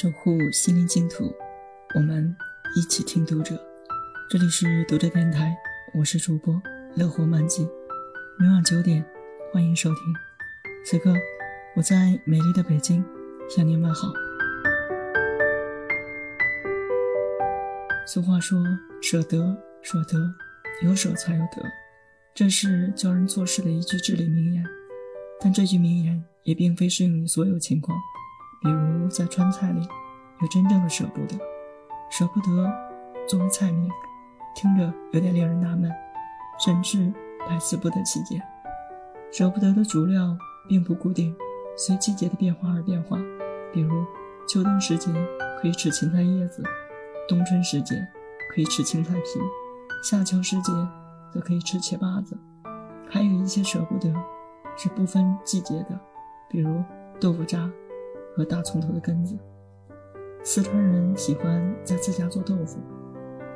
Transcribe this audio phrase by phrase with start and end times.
[0.00, 1.34] 守护心灵净土，
[1.96, 2.32] 我们
[2.76, 3.60] 一起听读者。
[4.30, 5.52] 这里是读者电台，
[5.92, 6.54] 我是主播
[6.94, 7.66] 乐活漫记。
[8.38, 9.04] 每晚九点，
[9.52, 10.00] 欢迎收听。
[10.84, 11.12] 此刻，
[11.74, 13.04] 我在美丽的北京
[13.50, 14.06] 向您问好。
[18.06, 18.64] 俗话说
[19.02, 20.32] ：“舍得，舍得，
[20.84, 21.60] 有舍才有得。”
[22.36, 24.64] 这是教人做事的一句至理名言。
[25.40, 27.98] 但这句名言也并非适用于所有情况。
[28.60, 29.80] 比如在川菜里，
[30.40, 31.38] 有真正的舍不得。
[32.10, 32.72] 舍不得
[33.28, 33.90] 作为菜名，
[34.54, 35.90] 听着有点令人纳闷，
[36.64, 37.12] 甚至
[37.46, 38.42] 百思不得其解。
[39.30, 41.36] 舍不得的主料并不固定，
[41.76, 43.18] 随季节的变化而变化。
[43.72, 44.04] 比如
[44.48, 45.12] 秋冬时节
[45.60, 46.62] 可以吃芹菜叶子，
[47.28, 47.94] 冬春时节
[48.54, 49.22] 可以吃青菜皮，
[50.02, 50.72] 夏秋时节
[51.30, 52.36] 则可以吃茄巴子。
[53.10, 54.10] 还有一些舍不得
[54.76, 56.00] 是不分季节的，
[56.48, 56.82] 比如
[57.20, 57.70] 豆腐渣。
[58.38, 59.36] 和大葱头的根子。
[60.44, 62.78] 四川人喜欢在自家做豆腐，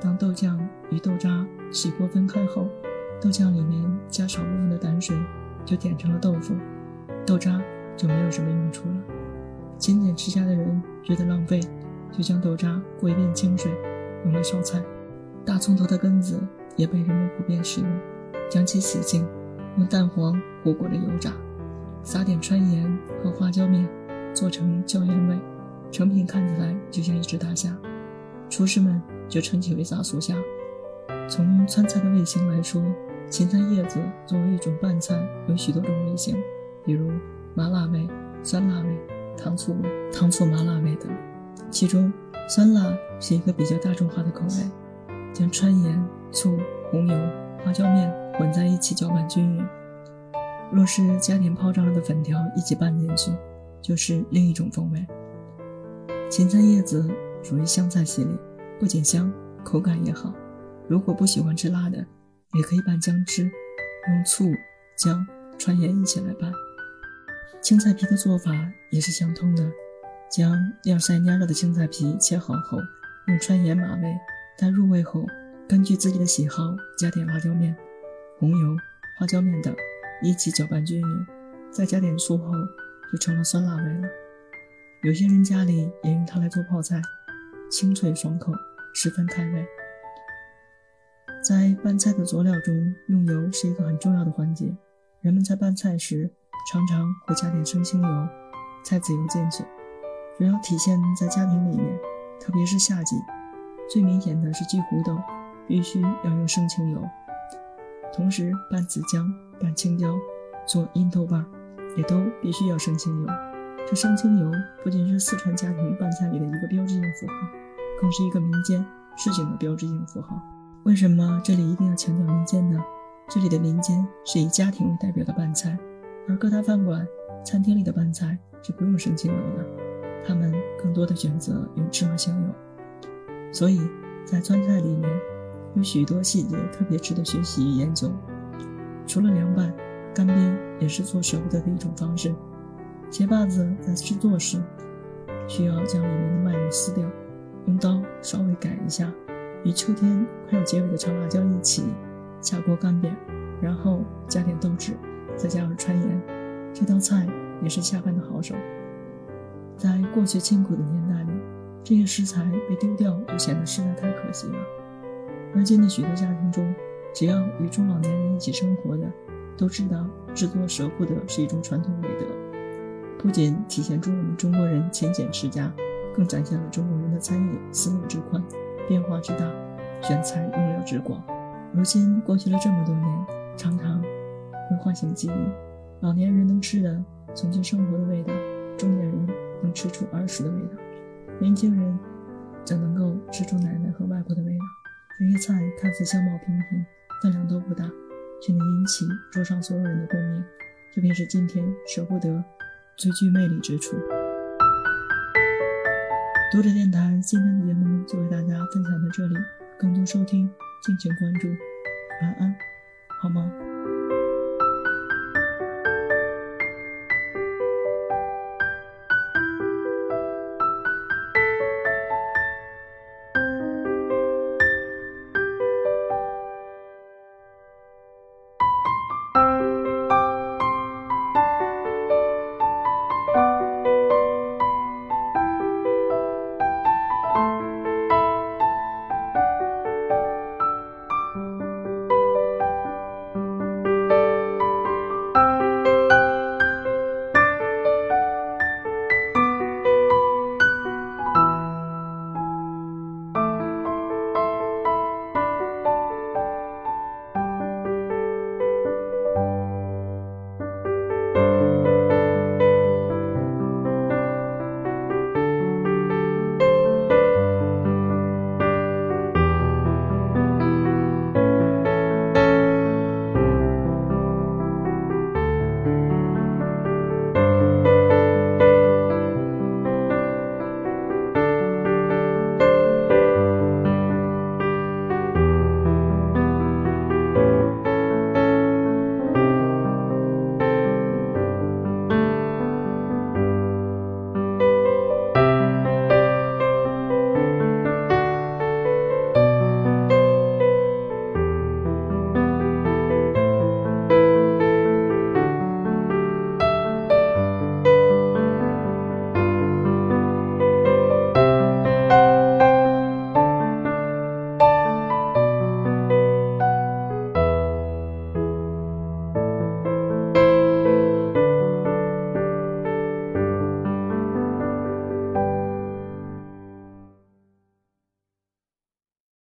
[0.00, 0.58] 当豆浆
[0.90, 2.66] 与豆渣起锅分开后，
[3.20, 5.16] 豆浆里面加少部分的胆水，
[5.64, 6.56] 就点成了豆腐，
[7.24, 7.62] 豆渣
[7.96, 8.96] 就没有什么用处了。
[9.78, 11.60] 勤俭持家的人觉得浪费，
[12.10, 13.70] 就将豆渣过一遍清水，
[14.24, 14.82] 用来烧菜。
[15.46, 16.40] 大葱头的根子
[16.76, 17.88] 也被人们普遍使用，
[18.50, 19.24] 将其洗净，
[19.78, 21.32] 用蛋黄裹裹着油炸，
[22.02, 23.88] 撒点川盐和花椒面。
[24.34, 25.36] 做成椒盐味，
[25.90, 27.76] 成品看起来就像一只大虾，
[28.48, 30.34] 厨师们就称其为杂酥虾。
[31.28, 32.82] 从川菜的味型来说，
[33.30, 35.14] 芹菜叶子作为一种拌菜，
[35.48, 36.36] 有许多种味型，
[36.84, 37.10] 比如
[37.54, 38.08] 麻辣味、
[38.42, 38.98] 酸辣味、
[39.36, 41.10] 糖醋味、糖醋麻辣味等。
[41.70, 42.12] 其中，
[42.48, 46.58] 酸辣是一个比较大众化的口味，将川盐、醋、
[46.90, 47.16] 红油、
[47.64, 49.64] 花椒面混在一起搅拌均匀。
[50.70, 53.30] 若是加点泡胀了的粉条一起拌进去。
[53.82, 55.04] 就是另一种风味。
[56.30, 57.06] 芹菜叶子
[57.42, 58.34] 属于香菜系列，
[58.78, 59.30] 不仅香，
[59.64, 60.32] 口感也好。
[60.88, 61.98] 如果不喜欢吃辣的，
[62.54, 64.44] 也可以拌姜汁，用醋、
[64.96, 65.26] 姜、
[65.58, 66.52] 川盐一起来拌。
[67.60, 68.52] 青菜皮的做法
[68.90, 69.70] 也是相通的，
[70.30, 72.78] 将晾晒蔫了的青菜皮切好后，
[73.28, 74.14] 用川盐码味，
[74.58, 75.26] 待入味后，
[75.68, 77.76] 根据自己的喜好加点辣椒面、
[78.38, 78.76] 红油、
[79.18, 79.74] 花椒面等，
[80.22, 81.26] 一起搅拌均匀，
[81.70, 82.52] 再加点醋后。
[83.12, 84.08] 就成了酸辣味了。
[85.02, 87.02] 有些人家里也用它来做泡菜，
[87.70, 88.52] 清脆爽口，
[88.94, 89.66] 十分开胃。
[91.46, 92.72] 在拌菜的佐料中，
[93.08, 94.74] 用油是一个很重要的环节。
[95.20, 96.30] 人们在拌菜时，
[96.70, 98.28] 常常会加点生清油、
[98.84, 99.64] 菜籽油进去，
[100.38, 101.98] 主要体现在家庭里面，
[102.40, 103.16] 特别是夏季。
[103.90, 105.18] 最明显的是鸡糊豆，
[105.66, 107.02] 必须要用生清油。
[108.14, 109.28] 同时拌紫姜、
[109.60, 110.16] 拌青椒、
[110.66, 111.44] 做阴豆瓣。
[111.96, 113.28] 也都必须要生清油。
[113.86, 114.50] 这生清油
[114.82, 117.34] 不仅是四川家庭拌菜里的一个标志性符号，
[118.00, 118.84] 更是一个民间
[119.16, 120.40] 市井的标志性符号。
[120.84, 122.82] 为什么这里一定要强调民间呢？
[123.28, 125.76] 这里的民间是以家庭为代表的拌菜，
[126.28, 127.06] 而各大饭馆、
[127.44, 129.66] 餐厅里的拌菜是不用生清油的，
[130.26, 132.48] 他们更多的选择用芝麻香油。
[133.52, 133.80] 所以
[134.24, 135.10] 在川菜里面
[135.74, 138.10] 有许多细节特别值得学习与研究。
[139.06, 139.72] 除了凉拌。
[140.14, 142.34] 干煸也是做舍不得的一种方式。
[143.10, 144.60] 茄把子在制作时，
[145.46, 147.04] 需要将里面的麦肉撕掉，
[147.66, 149.12] 用刀稍微改一下，
[149.64, 151.84] 与秋天快要结尾的炒辣椒一起
[152.40, 153.10] 下锅干煸，
[153.60, 154.92] 然后加点豆豉，
[155.36, 156.22] 再加入川盐。
[156.72, 157.26] 这道菜
[157.62, 158.54] 也是下饭的好手。
[159.76, 161.38] 在过去清苦的年代里，
[161.84, 164.54] 这些食材被丢掉就显得实在太可惜了。
[165.54, 166.74] 而今的许多家庭中，
[167.14, 169.06] 只要与中老年人一起生活的。
[169.56, 172.26] 都知道制作舍不得是一种传统美德，
[173.18, 175.72] 不仅体现出我们中国人勤俭持家，
[176.14, 178.42] 更展现了中国人的餐饮思路之宽、
[178.88, 179.44] 变化之大、
[180.02, 181.22] 选材用料之广。
[181.72, 183.26] 如今过去了这么多年，
[183.56, 185.52] 常常会唤醒记忆。
[186.00, 187.04] 老年人能吃的
[187.34, 188.32] 从前生活的味道，
[188.76, 189.26] 中年人
[189.62, 190.76] 能吃出儿时的味道，
[191.38, 191.98] 年轻人
[192.64, 194.64] 则能够吃出奶奶和外婆的味道。
[195.20, 196.84] 这些菜看似相貌平平，
[197.22, 197.88] 分量都不大。
[198.44, 200.44] 却能引起桌上所有人的共鸣，
[200.92, 202.42] 这便是今天舍不得
[202.96, 203.96] 最具魅力之处。
[206.50, 209.36] 读者电台今天的节目就为大家分享到这里，
[209.78, 210.50] 更多收听
[210.82, 211.48] 敬请关注。
[212.20, 212.54] 晚安，
[213.20, 213.71] 好吗？